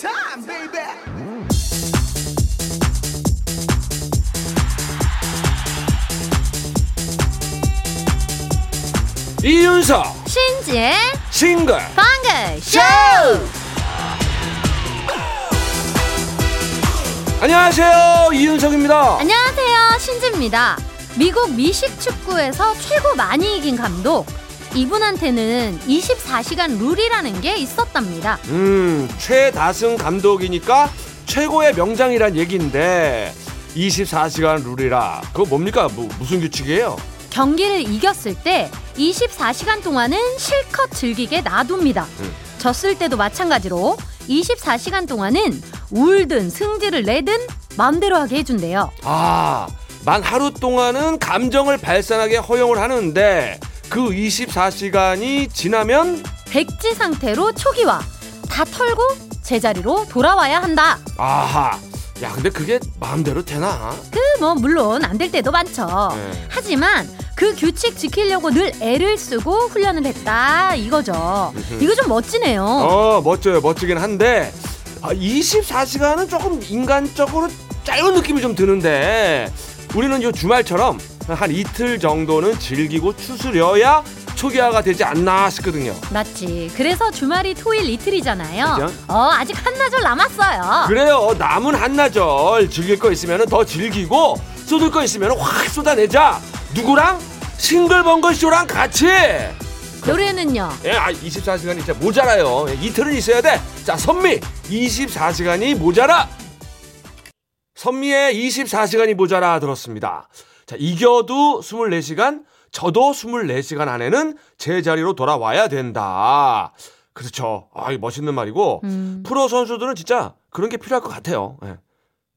time, 0.00 0.46
baby. 0.46 0.80
이윤석 9.42 10.06
신지의 10.26 10.94
싱글 11.30 11.78
방글 11.94 12.60
쇼! 12.62 12.80
안녕하세요 17.40 18.30
이윤석입니다 18.32 19.18
안녕하세요. 19.18 19.98
신지입니다. 19.98 20.78
미국 21.16 21.50
미식 21.52 22.00
축구에서 22.00 22.74
최고 22.80 23.14
많이 23.14 23.58
이긴 23.58 23.76
감독. 23.76 24.26
이분한테는 24.74 25.78
24시간 25.86 26.78
룰이라는 26.78 27.40
게 27.40 27.56
있었답니다. 27.56 28.38
음 28.48 29.08
최다승 29.18 29.96
감독이니까 29.96 30.90
최고의 31.26 31.74
명장이란 31.74 32.36
얘기인데 32.36 33.32
24시간 33.76 34.64
룰이라 34.64 35.22
그거 35.32 35.44
뭡니까 35.46 35.88
뭐, 35.94 36.08
무슨 36.18 36.40
규칙이에요 36.40 36.96
경기를 37.30 37.80
이겼을 37.80 38.34
때 38.34 38.70
24시간 38.96 39.82
동안은 39.82 40.18
실컷 40.38 40.90
즐기게 40.92 41.40
놔둡니다. 41.42 42.06
음. 42.20 42.34
졌을 42.58 42.96
때도 42.96 43.16
마찬가지로 43.16 43.96
24시간 44.28 45.06
동안은 45.08 45.60
울든 45.90 46.50
승질을 46.50 47.02
내든 47.02 47.38
마음대로 47.76 48.16
하게 48.16 48.36
해준대요. 48.36 48.90
아, 49.02 49.66
만 50.04 50.22
하루 50.22 50.52
동안은 50.52 51.18
감정을 51.18 51.78
발산하게 51.78 52.36
허용을 52.38 52.78
하는데 52.78 53.58
그 53.88 54.00
24시간이 54.10 55.52
지나면 55.52 56.22
백지 56.50 56.94
상태로 56.94 57.52
초기화 57.52 58.00
다 58.48 58.64
털고 58.64 59.02
제자리로 59.42 60.06
돌아와야 60.08 60.62
한다. 60.62 60.98
아하. 61.16 61.78
야, 62.22 62.32
근데 62.32 62.48
그게 62.48 62.78
마음대로 63.00 63.44
되나? 63.44 63.94
그 64.10 64.18
뭐 64.40 64.52
물론 64.56 65.04
안 65.04 65.16
될 65.16 65.30
때도 65.30 65.52
많죠. 65.52 65.86
네. 66.16 66.46
하지만 66.48 67.08
그 67.36 67.54
규칙 67.54 67.96
지키려고 67.96 68.50
늘 68.50 68.72
애를 68.80 69.16
쓰고 69.16 69.68
훈련을 69.68 70.04
했다 70.06 70.74
이거죠. 70.74 71.54
이거 71.80 71.94
좀 71.94 72.08
멋지네요. 72.08 72.64
어, 72.64 73.20
멋져요. 73.22 73.60
멋지긴 73.60 73.96
한데 73.98 74.52
아, 75.02 75.10
24시간은 75.14 76.28
조금 76.28 76.60
인간적으로 76.68 77.48
짧은 77.84 78.14
느낌이 78.14 78.40
좀 78.42 78.54
드는데 78.56 79.52
우리는 79.94 80.20
요 80.22 80.32
주말처럼 80.32 80.98
한 81.28 81.50
이틀 81.50 81.98
정도는 81.98 82.58
즐기고 82.58 83.16
추스려야 83.16 84.02
초기화가 84.34 84.82
되지 84.82 85.04
않나 85.04 85.48
싶거든요. 85.50 85.94
맞지. 86.12 86.72
그래서 86.76 87.10
주말이 87.10 87.54
토일 87.54 87.88
이틀이잖아요. 87.88 88.74
그죠? 88.86 88.94
어 89.08 89.30
아직 89.32 89.54
한나절 89.64 90.02
남았어요. 90.02 90.86
그래요. 90.88 91.34
남은 91.38 91.74
한나절 91.74 92.68
즐길 92.68 92.98
거 92.98 93.10
있으면 93.12 93.46
더 93.46 93.64
즐기고 93.64 94.36
쏟을 94.66 94.90
거 94.90 95.02
있으면 95.04 95.38
확 95.38 95.68
쏟아내자. 95.70 96.40
누구랑? 96.74 97.18
싱글벙글 97.56 98.34
쇼랑 98.34 98.66
같이. 98.66 99.06
노래는요. 100.04 100.68
예, 100.84 100.92
아, 100.92 101.10
24시간이 101.10 101.76
진짜 101.78 101.94
모자라요. 101.94 102.66
예, 102.68 102.74
이틀은 102.74 103.14
있어야 103.14 103.40
돼. 103.40 103.58
자, 103.84 103.96
선미 103.96 104.38
24시간이 104.40 105.76
모자라. 105.76 106.28
선미의 107.76 108.34
24시간이 108.34 109.14
모자라 109.14 109.58
들었습니다. 109.60 110.28
자, 110.66 110.76
이겨도 110.78 111.60
24시간, 111.60 112.44
저도 112.70 113.12
24시간 113.12 113.88
안에는 113.88 114.36
제 114.58 114.82
자리로 114.82 115.14
돌아와야 115.14 115.68
된다. 115.68 116.72
그렇죠. 117.12 117.68
아, 117.74 117.92
이 117.92 117.98
멋있는 117.98 118.34
말이고 118.34 118.80
음. 118.84 119.22
프로 119.24 119.46
선수들은 119.48 119.94
진짜 119.94 120.34
그런 120.50 120.68
게 120.68 120.76
필요할 120.76 121.00
것 121.00 121.08
같아요. 121.08 121.56
예. 121.64 121.78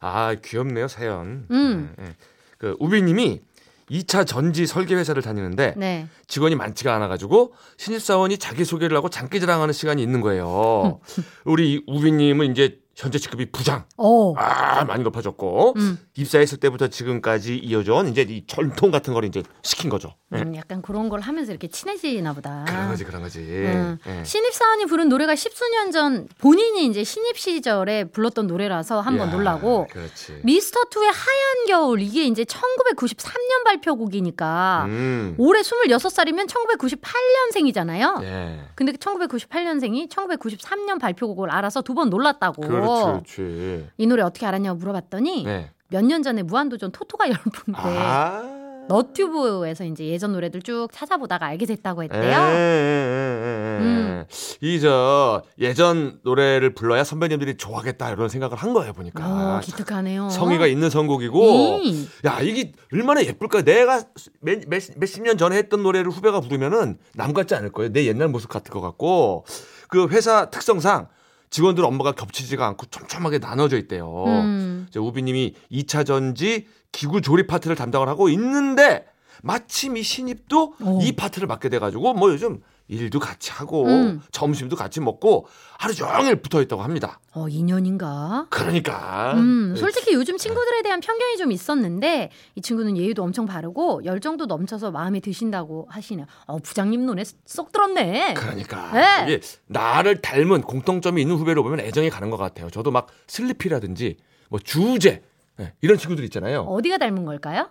아 0.00 0.34
귀엽네요 0.44 0.86
사연. 0.88 1.46
음. 1.50 1.94
네, 1.96 2.04
네. 2.04 2.10
그 2.58 2.76
우비님이 2.78 3.40
2차 3.90 4.26
전지 4.26 4.66
설계 4.66 4.94
회사를 4.94 5.22
다니는데 5.22 5.74
네. 5.76 6.06
직원이 6.26 6.54
많지가 6.54 6.94
않아 6.94 7.08
가지고 7.08 7.52
신입 7.76 8.00
사원이 8.00 8.38
자기 8.38 8.64
소개를 8.64 8.96
하고 8.96 9.08
장기 9.08 9.40
자랑하는 9.40 9.72
시간이 9.72 10.02
있는 10.02 10.20
거예요. 10.20 11.00
우리 11.44 11.82
우비님은 11.86 12.50
이제 12.52 12.78
현재 12.96 13.18
직급이 13.18 13.50
부장. 13.50 13.84
오. 13.96 14.36
아 14.36 14.84
많이 14.84 15.02
높아졌고 15.02 15.74
음. 15.76 15.98
입사했을 16.16 16.58
때부터 16.58 16.88
지금까지 16.88 17.56
이어져 17.56 17.94
온 17.94 18.08
이제 18.08 18.22
이 18.22 18.44
전통 18.46 18.90
같은 18.90 19.12
걸 19.14 19.24
이제 19.24 19.42
시킨 19.62 19.90
거죠. 19.90 20.14
예. 20.34 20.38
음, 20.42 20.56
약간 20.56 20.82
그런 20.82 21.08
걸 21.08 21.20
하면서 21.20 21.50
이렇게 21.52 21.68
친해지나 21.68 22.32
보다. 22.32 22.64
그런 22.66 22.88
거지 22.88 23.04
그런 23.04 23.22
거지. 23.22 23.38
음. 23.40 23.98
예. 24.06 24.24
신입사원이 24.24 24.86
부른 24.86 25.08
노래가 25.08 25.34
십수년 25.34 25.90
전 25.90 26.28
본인이 26.38 26.86
이제 26.86 27.04
신입 27.04 27.38
시절에 27.38 28.04
불렀던 28.04 28.46
노래라서 28.46 29.00
한번 29.00 29.28
야, 29.28 29.32
놀라고 29.32 29.86
그렇지. 29.90 30.40
미스터 30.44 30.84
투의 30.90 31.08
하얀 31.10 31.66
겨울 31.68 32.00
이게 32.02 32.24
이제 32.24 32.44
1993년 32.44 33.64
발표곡이니까 33.64 34.84
음. 34.88 35.34
올해 35.38 35.62
26살이면 35.62 36.48
1998년생이잖아요. 36.48 38.22
예. 38.24 38.60
근데 38.74 38.92
1998년생이 38.92 40.08
1993년 40.10 41.00
발표곡을 41.00 41.50
알아서 41.50 41.80
두 41.82 41.94
번 41.94 42.10
놀랐다고. 42.10 42.60
그렇지, 42.62 43.36
그렇지. 43.36 43.88
이 43.98 44.06
노래 44.08 44.24
어떻게 44.24 44.46
알았냐고 44.46 44.78
물어봤더니 44.78 45.44
네. 45.44 45.70
몇년 45.90 46.24
전에 46.24 46.42
무한도전 46.42 46.90
토토가 46.90 47.28
열풍 47.28 47.72
때 47.72 47.80
아. 47.80 48.53
너튜브에서 48.88 49.84
이제 49.84 50.06
예전 50.06 50.32
노래들 50.32 50.62
쭉 50.62 50.88
찾아보다가 50.92 51.46
알게 51.46 51.66
됐다고 51.66 52.02
예, 52.02 52.04
했대요. 52.04 52.22
예, 52.22 52.54
예, 52.54 53.80
예. 53.80 53.84
음. 53.84 54.24
이저 54.60 55.42
예전 55.58 56.18
노래를 56.22 56.74
불러야 56.74 57.04
선배님들이 57.04 57.56
좋아하겠다 57.56 58.12
이런 58.12 58.28
생각을 58.28 58.56
한 58.56 58.72
거예요 58.72 58.92
보니까. 58.92 59.58
오, 59.58 59.60
기특하네요. 59.60 60.30
성의가 60.30 60.66
있는 60.66 60.90
선곡이고 60.90 61.76
음. 61.78 62.08
야 62.24 62.40
이게 62.40 62.72
얼마나 62.92 63.22
예쁠까 63.24 63.62
내가 63.62 64.04
몇, 64.40 64.60
몇, 64.68 64.82
몇십 64.96 65.22
년 65.22 65.38
전에 65.38 65.56
했던 65.56 65.82
노래를 65.82 66.10
후배가 66.10 66.40
부르면은 66.40 66.98
남 67.14 67.32
같지 67.32 67.54
않을 67.54 67.72
거예요 67.72 67.92
내 67.92 68.06
옛날 68.06 68.28
모습 68.28 68.48
같을 68.50 68.70
것 68.72 68.80
같고 68.80 69.44
그 69.88 70.08
회사 70.08 70.50
특성상 70.50 71.08
직원들 71.50 71.84
업무가 71.84 72.12
겹치지가 72.12 72.66
않고 72.68 72.86
촘촘하게 72.86 73.38
나눠져 73.38 73.76
있대요 73.78 74.24
음. 74.26 74.86
이제 74.88 74.98
우비님이 74.98 75.54
2차 75.70 76.04
전지 76.04 76.66
기구 76.94 77.20
조립 77.20 77.48
파트를 77.48 77.74
담당을 77.74 78.08
하고 78.08 78.28
있는데 78.28 79.04
마침 79.42 79.96
이 79.96 80.02
신입도 80.02 80.74
오. 80.80 81.00
이 81.02 81.12
파트를 81.12 81.48
맡게 81.48 81.68
돼가지고 81.68 82.14
뭐 82.14 82.30
요즘 82.30 82.60
일도 82.86 83.18
같이 83.18 83.50
하고 83.50 83.86
음. 83.86 84.20
점심도 84.30 84.76
같이 84.76 85.00
먹고 85.00 85.46
하루 85.78 85.94
종일 85.94 86.36
붙어 86.36 86.62
있다고 86.62 86.82
합니다 86.82 87.18
어, 87.32 87.46
2년인가? 87.46 88.46
그러니까 88.50 89.32
음, 89.34 89.74
솔직히 89.76 90.12
요즘 90.12 90.36
친구들에 90.36 90.82
대한 90.82 91.00
편견이 91.00 91.36
좀 91.36 91.50
있었는데 91.50 92.30
이 92.54 92.60
친구는 92.60 92.96
예의도 92.96 93.24
엄청 93.24 93.44
바르고 93.46 94.04
열정도 94.04 94.46
넘쳐서 94.46 94.92
마음에 94.92 95.18
드신다고 95.18 95.88
하시네요. 95.90 96.26
어, 96.46 96.58
부장님 96.58 97.04
눈에 97.06 97.24
쏙 97.44 97.72
들었네. 97.72 98.34
그러니까 98.34 98.92
네. 98.92 99.24
이게 99.24 99.40
나를 99.66 100.20
닮은 100.20 100.62
공통점이 100.62 101.20
있는 101.20 101.36
후배로 101.36 101.64
보면 101.64 101.80
애정이 101.80 102.10
가는 102.10 102.30
것 102.30 102.36
같아요. 102.36 102.70
저도 102.70 102.92
막 102.92 103.08
슬리피라든지 103.26 104.18
뭐 104.48 104.60
주제 104.60 105.22
네, 105.56 105.72
이런 105.80 105.98
친구들 105.98 106.24
있잖아요. 106.24 106.62
어디가 106.62 106.98
닮은 106.98 107.24
걸까요? 107.24 107.70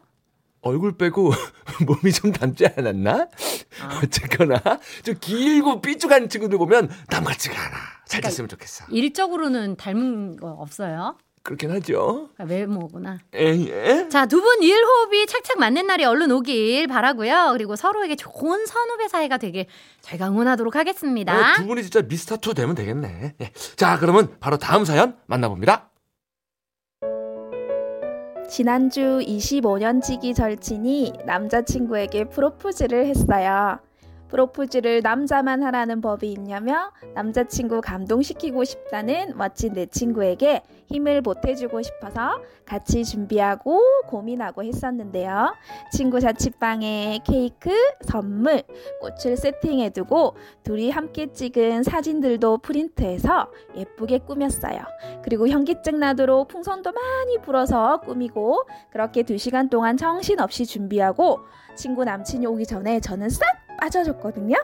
얼굴 0.62 0.98
빼고 0.98 1.32
몸이 1.86 2.14
좀 2.14 2.32
닮지 2.32 2.66
않았나? 2.78 3.28
아. 3.82 4.00
어쨌거나 4.02 4.62
좀 5.04 5.16
길고 5.20 5.82
삐죽한 5.82 6.30
친구들 6.30 6.58
보면 6.58 6.90
남 7.10 7.24
같지가 7.26 7.54
않아. 7.60 7.72
잘 8.06 8.22
그러니까 8.22 8.30
됐으면 8.30 8.48
좋겠어. 8.48 8.86
일적으로는 8.90 9.76
닮은 9.76 10.38
거 10.38 10.52
없어요. 10.52 11.18
그렇긴 11.42 11.72
하죠. 11.72 12.30
그러니까 12.38 12.56
외모구나. 12.56 13.20
에, 13.34 13.50
에? 13.50 14.08
자, 14.08 14.26
두 14.28 14.40
분 14.40 14.64
일호흡이 14.64 15.26
착착 15.28 15.60
맞는 15.60 15.86
날이 15.88 16.06
얼른 16.06 16.32
오길 16.32 16.88
바라고요. 16.88 17.50
그리고 17.52 17.76
서로에게 17.76 18.16
좋은 18.16 18.66
선후배 18.66 19.10
사이가 19.10 19.36
되길 19.40 19.66
저희가 20.00 20.30
응원하도록 20.30 20.74
하겠습니다. 20.74 21.38
어, 21.38 21.56
두 21.58 21.68
분이 21.68 21.82
진짜 21.82 22.00
미스터2 22.02 22.56
되면 22.56 22.76
되겠네. 22.76 23.36
예. 23.42 23.52
자, 23.76 24.00
그러면 24.00 24.38
바로 24.40 24.56
다음 24.58 24.86
사연 24.86 25.18
만나봅니다. 25.26 25.90
지난주 28.50 29.20
25년지기 29.20 30.36
절친이 30.36 31.14
남자친구에게 31.26 32.26
프로포즈를 32.26 33.08
했어요. 33.08 33.80
프로포즈를 34.34 35.02
남자만 35.04 35.62
하라는 35.62 36.02
법이 36.02 36.32
있냐며 36.32 36.92
남자친구 37.14 37.82
감동시키고 37.82 38.64
싶다는 38.64 39.38
멋진 39.38 39.74
내 39.74 39.86
친구에게 39.86 40.64
힘을 40.88 41.22
보태주고 41.22 41.84
싶어서 41.84 42.42
같이 42.66 43.06
준비하고 43.06 43.80
고민하고 44.08 44.64
했었는데요. 44.64 45.54
친구 45.92 46.20
자취방에 46.20 47.20
케이크, 47.24 47.70
선물, 48.02 48.64
꽃을 49.02 49.38
세팅해두고 49.38 50.36
둘이 50.64 50.90
함께 50.90 51.32
찍은 51.32 51.84
사진들도 51.84 52.58
프린트해서 52.58 53.52
예쁘게 53.76 54.20
꾸몄어요. 54.20 54.80
그리고 55.24 55.48
현기증 55.48 56.00
나도록 56.00 56.48
풍선도 56.48 56.92
많이 56.92 57.38
불어서 57.40 58.02
꾸미고 58.02 58.64
그렇게 58.92 59.22
두 59.22 59.38
시간 59.38 59.70
동안 59.70 59.96
정신없이 59.96 60.66
준비하고 60.66 61.40
친구 61.76 62.04
남친이 62.04 62.46
오기 62.48 62.66
전에 62.66 63.00
저는 63.00 63.30
싹 63.30 63.63
빠져줬거든요. 63.84 64.56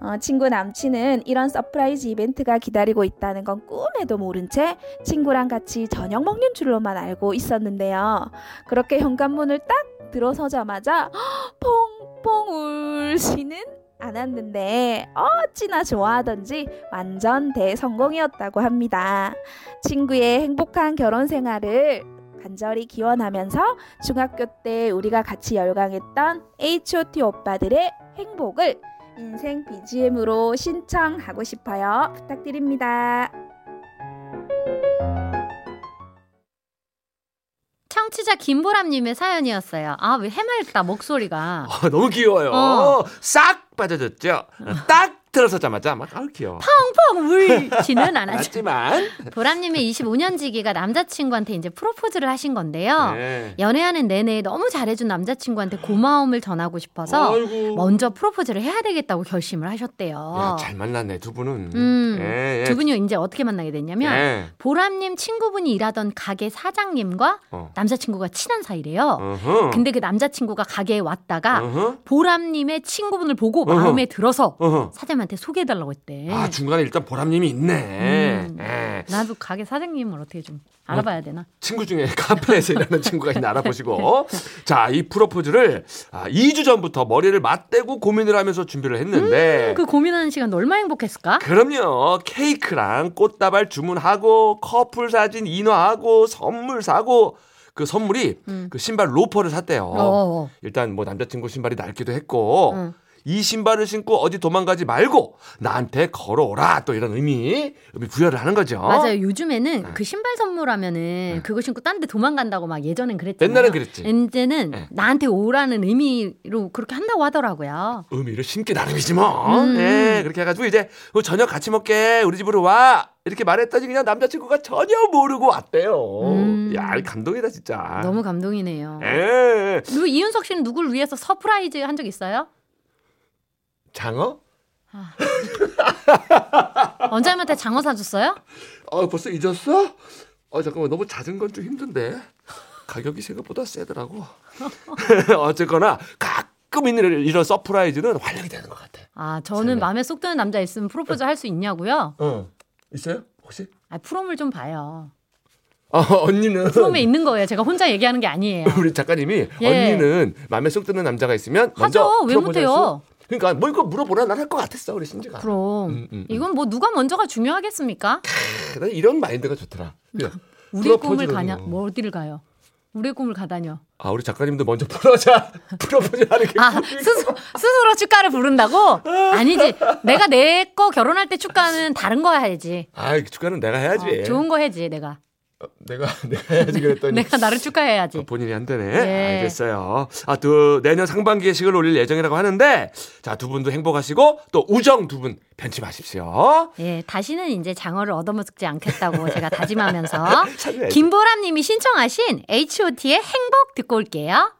어, 0.00 0.16
친구 0.18 0.48
남친은 0.48 1.22
이런 1.26 1.48
서프라이즈 1.48 2.08
이벤트가 2.08 2.58
기다리고 2.58 3.04
있다는 3.04 3.44
건 3.44 3.66
꿈에도 3.66 4.18
모른 4.18 4.48
채 4.48 4.76
친구랑 5.04 5.48
같이 5.48 5.88
저녁 5.88 6.24
먹는 6.24 6.54
줄로만 6.54 6.96
알고 6.96 7.34
있었는데요. 7.34 8.30
그렇게 8.66 8.98
현관문을 8.98 9.60
딱 9.60 10.10
들어서자마자 10.10 11.10
펑펑 11.60 13.12
울지는 13.12 13.56
않았는데 13.98 15.10
어찌나 15.14 15.84
좋아하던지 15.84 16.66
완전 16.90 17.52
대성공이었다고 17.52 18.60
합니다. 18.60 19.34
친구의 19.82 20.40
행복한 20.40 20.96
결혼 20.96 21.26
생활을 21.26 22.02
간절히 22.42 22.86
기원하면서 22.86 23.76
중학교 24.04 24.46
때 24.64 24.90
우리가 24.90 25.22
같이 25.22 25.56
열광했던 25.56 26.42
H.O.T 26.58 27.20
오빠들의 27.20 27.90
행복을 28.20 28.80
인생 29.18 29.64
BGM으로 29.64 30.54
신청하고 30.56 31.42
싶어요. 31.44 32.12
부탁드립니다. 32.16 33.30
청취자 37.88 38.36
김보람님의 38.36 39.14
사연이었어요. 39.14 39.96
아, 39.98 40.14
왜 40.14 40.28
해맑다, 40.30 40.82
목소리가. 40.82 41.66
어, 41.68 41.88
너무 41.88 42.08
귀여워요. 42.08 42.50
어. 42.52 43.04
싹 43.20 43.74
빠져줬죠. 43.76 44.46
딱 44.86 45.19
들어서자마자 45.32 45.94
막 45.94 46.08
아우 46.16 46.26
귀여워. 46.28 46.58
펑펑 47.12 47.28
울지는 47.30 48.16
않았죠. 48.16 48.36
맞지만 48.36 49.04
보람님의 49.32 49.90
25년지기가 49.92 50.72
남자친구한테 50.72 51.54
이제 51.54 51.68
프로포즈를 51.68 52.28
하신 52.28 52.54
건데요. 52.54 53.12
네. 53.12 53.54
연애하는 53.58 54.08
내내 54.08 54.42
너무 54.42 54.68
잘해준 54.70 55.06
남자친구한테 55.08 55.78
고마움을 55.78 56.40
전하고 56.40 56.78
싶어서 56.80 57.32
아이고. 57.34 57.76
먼저 57.76 58.10
프로포즈를 58.10 58.60
해야 58.62 58.82
되겠다고 58.82 59.22
결심을 59.22 59.68
하셨대요. 59.70 60.16
야, 60.38 60.56
잘 60.58 60.74
만났네 60.74 61.18
두 61.18 61.32
분은. 61.32 61.70
음, 61.74 62.18
예, 62.20 62.60
예. 62.60 62.64
두 62.64 62.74
분이 62.74 62.96
이제 63.04 63.14
어떻게 63.14 63.44
만나게 63.44 63.70
됐냐면 63.70 64.12
예. 64.12 64.46
보람님 64.58 65.14
친구분이 65.16 65.72
일하던 65.72 66.12
가게 66.16 66.50
사장님과 66.50 67.38
어. 67.52 67.70
남자친구가 67.76 68.28
친한 68.28 68.62
사이래요. 68.62 69.18
어허. 69.20 69.70
근데 69.70 69.92
그 69.92 70.00
남자친구가 70.00 70.64
가게에 70.64 70.98
왔다가 70.98 71.62
어허. 71.62 71.98
보람님의 72.04 72.82
친구분을 72.82 73.36
보고 73.36 73.62
어허. 73.62 73.74
마음에 73.74 74.06
들어서 74.06 74.56
어허. 74.58 74.90
사장님한테 75.20 75.36
소개해달라고 75.36 75.90
했대. 75.90 76.28
아 76.30 76.48
중간에 76.48 76.82
일단 76.82 77.04
보람님이 77.04 77.48
있네. 77.50 78.46
음, 78.48 78.56
예. 78.58 79.04
나도 79.10 79.34
가게 79.38 79.64
사장님을 79.64 80.20
어떻게 80.20 80.40
좀 80.40 80.60
알아봐야 80.86 81.20
되나? 81.20 81.46
친구 81.60 81.84
중에 81.86 82.06
카페에서 82.16 82.72
일하는 82.72 83.02
친구가 83.02 83.32
있나 83.32 83.50
알아보시고 83.50 84.28
자이 84.64 85.08
프로포즈를 85.08 85.84
아, 86.10 86.28
2주 86.28 86.64
전부터 86.64 87.04
머리를 87.04 87.38
맞대고 87.38 88.00
고민을 88.00 88.36
하면서 88.36 88.64
준비를 88.64 88.98
했는데 88.98 89.74
그 89.76 89.84
고민하는 89.84 90.30
시간 90.30 90.52
얼마나 90.52 90.80
행복했을까? 90.80 91.38
그럼요 91.38 92.18
케이크랑 92.24 93.14
꽃다발 93.14 93.68
주문하고 93.68 94.60
커플 94.60 95.10
사진 95.10 95.46
인화하고 95.46 96.26
선물 96.26 96.82
사고 96.82 97.36
그 97.74 97.86
선물이 97.86 98.40
음. 98.48 98.66
그 98.70 98.78
신발 98.78 99.14
로퍼를 99.16 99.50
샀대요. 99.50 99.84
어. 99.94 100.50
일단 100.62 100.92
뭐 100.94 101.04
남자친구 101.04 101.48
신발이 101.48 101.76
낡기도 101.76 102.12
했고 102.12 102.72
응. 102.74 102.94
이 103.24 103.42
신발을 103.42 103.86
신고 103.86 104.16
어디 104.16 104.38
도망가지 104.38 104.84
말고 104.84 105.36
나한테 105.58 106.08
걸어오라 106.10 106.84
또 106.86 106.94
이런 106.94 107.12
의미 107.12 107.74
의미 107.94 108.06
부여를 108.08 108.38
하는 108.40 108.54
거죠. 108.54 108.80
맞아요. 108.80 109.20
요즘에는 109.20 109.82
네. 109.82 109.88
그 109.94 110.04
신발 110.04 110.36
선물하면은 110.36 111.40
그거 111.44 111.60
신고 111.60 111.80
딴 111.80 112.00
데 112.00 112.06
도망간다고 112.06 112.66
막 112.66 112.82
예전엔 112.84 113.16
그랬잖아요. 113.18 113.50
옛날엔 113.50 113.72
그랬지. 113.72 114.02
이제는 114.02 114.70
네. 114.70 114.88
나한테 114.90 115.26
오라는 115.26 115.84
의미로 115.84 116.70
그렇게 116.72 116.94
한다고 116.94 117.24
하더라고요. 117.24 118.06
의미를 118.10 118.42
심기 118.42 118.72
나름이지 118.72 119.12
뭐. 119.14 119.54
음. 119.58 119.76
예, 119.76 120.20
그렇게 120.22 120.40
해가지고 120.40 120.64
이제 120.66 120.88
어, 121.12 121.20
저녁 121.20 121.46
같이 121.50 121.70
먹게 121.70 122.22
우리 122.24 122.38
집으로 122.38 122.62
와 122.62 123.10
이렇게 123.26 123.44
말했더니 123.44 123.86
그냥 123.86 124.04
남자친구가 124.06 124.62
전혀 124.62 124.94
모르고 125.12 125.48
왔대요. 125.48 126.20
음. 126.24 126.72
야, 126.74 126.94
감동이다 127.04 127.50
진짜. 127.50 128.00
너무 128.02 128.22
감동이네요. 128.22 129.00
예. 129.02 129.82
누구 129.84 130.06
이윤석 130.08 130.46
씨는 130.46 130.62
누굴 130.62 130.90
위해서 130.92 131.16
서프라이즈 131.16 131.78
한 131.78 131.96
적 131.96 132.06
있어요? 132.06 132.46
장어? 133.92 134.38
원장님한테 137.10 137.54
장어 137.54 137.82
사줬어요? 137.82 138.36
어, 138.90 139.08
벌써 139.08 139.30
잊었어? 139.30 139.94
어, 140.50 140.62
잠깐만 140.62 140.90
너무 140.90 141.06
잦은 141.06 141.38
건 141.38 141.50
좀 141.52 141.64
힘든데 141.64 142.20
가격이 142.86 143.22
생각보다 143.22 143.64
세더라고. 143.64 144.24
어쨌거나 145.38 145.98
가끔 146.18 146.88
있는 146.88 147.04
이런 147.24 147.44
서프라이즈는 147.44 148.16
활력이 148.16 148.48
되는 148.48 148.68
것 148.68 148.76
같아. 148.78 149.00
아 149.14 149.40
저는 149.44 149.76
제가. 149.76 149.86
마음에 149.86 150.02
쏙 150.02 150.20
드는 150.20 150.36
남자 150.36 150.60
있으면 150.60 150.88
프로포즈 150.88 151.22
할 151.22 151.36
수 151.36 151.46
있냐고요? 151.46 152.14
어, 152.18 152.48
있어요? 152.92 153.22
혹시? 153.44 153.66
아 153.88 153.98
프롬을 153.98 154.36
좀 154.36 154.50
봐요. 154.50 155.10
어, 155.92 156.00
언니는 156.24 156.70
프롬에 156.70 157.00
있는 157.00 157.24
거예요. 157.24 157.46
제가 157.46 157.62
혼자 157.62 157.88
얘기하는 157.90 158.18
게 158.20 158.26
아니에요. 158.26 158.66
우리 158.78 158.92
작가님이 158.92 159.48
예. 159.62 159.66
언니는 159.92 160.34
마음에 160.48 160.68
쏙 160.70 160.84
드는 160.84 161.04
남자가 161.04 161.34
있으면 161.34 161.72
먼저 161.76 162.02
하죠. 162.04 162.24
왜 162.26 162.36
못해요? 162.36 163.02
수- 163.30 163.38
그러니까 163.38 163.54
뭐 163.54 163.68
이거 163.68 163.82
물어보라 163.84 164.24
난 164.26 164.38
할 164.38 164.48
것 164.48 164.56
같았어 164.58 164.94
우리 164.94 165.06
신지가. 165.06 165.38
그럼 165.40 165.90
음, 165.90 165.94
음, 165.94 166.08
음. 166.12 166.26
이건 166.28 166.54
뭐 166.54 166.66
누가 166.66 166.90
먼저가 166.90 167.26
중요하겠습니까? 167.26 168.22
난 168.80 168.90
이런 168.90 169.20
마인드가 169.20 169.54
좋더라. 169.54 169.94
우리의 170.72 170.98
꿈을. 170.98 171.26
가냐? 171.26 171.56
뭐 171.56 171.84
어디를 171.84 172.10
가요? 172.10 172.40
우리의 172.92 173.14
꿈을 173.14 173.34
가다녀. 173.34 173.78
아 173.98 174.10
우리 174.10 174.22
작가님도 174.24 174.64
먼저 174.64 174.84
풀어자 174.86 175.52
프로포즈 175.78 176.26
하는 176.30 176.46
게 176.46 176.54
아. 176.58 176.70
스스로, 176.82 177.34
스스로 177.56 177.94
축가를 177.96 178.30
부른다고? 178.30 179.00
아니지. 179.32 179.74
내가 180.02 180.26
내 180.26 180.72
거 180.74 180.90
결혼할 180.90 181.28
때 181.28 181.36
축가는 181.36 181.94
다른 181.94 182.22
거 182.22 182.36
해야지. 182.36 182.88
아 182.94 183.20
축가는 183.20 183.60
내가 183.60 183.78
해야지. 183.78 184.20
어, 184.20 184.24
좋은 184.24 184.48
거 184.48 184.56
해야지 184.58 184.88
내가. 184.88 185.18
어, 185.62 185.66
내가 185.80 186.06
내가 186.26 186.42
해야지 186.54 186.80
그랬더니 186.80 187.14
내가 187.14 187.36
나를 187.36 187.58
축하해야지. 187.58 188.18
어, 188.18 188.22
본인이 188.22 188.50
한다네. 188.52 188.84
예. 188.94 189.36
알겠어요. 189.38 190.08
아, 190.26 190.36
또 190.36 190.80
내년 190.82 191.04
상반기에 191.06 191.52
식을 191.52 191.76
올릴 191.76 191.96
예정이라고 191.96 192.34
하는데 192.34 192.90
자, 193.22 193.36
두 193.36 193.48
분도 193.48 193.70
행복하시고 193.70 194.40
또 194.52 194.64
우정 194.68 195.06
두 195.08 195.20
분 195.20 195.36
변치 195.58 195.82
마십시오. 195.82 196.72
예, 196.78 197.02
다시는 197.06 197.50
이제 197.50 197.74
장어를 197.74 198.14
얻어먹지 198.14 198.64
않겠다고 198.64 199.28
제가 199.30 199.50
다짐하면서 199.50 200.46
찾아야지. 200.56 200.94
김보람 200.94 201.42
님이 201.42 201.62
신청하신 201.62 202.44
H.O.T의 202.48 203.16
행복 203.16 203.74
듣고 203.74 203.96
올게요. 203.96 204.52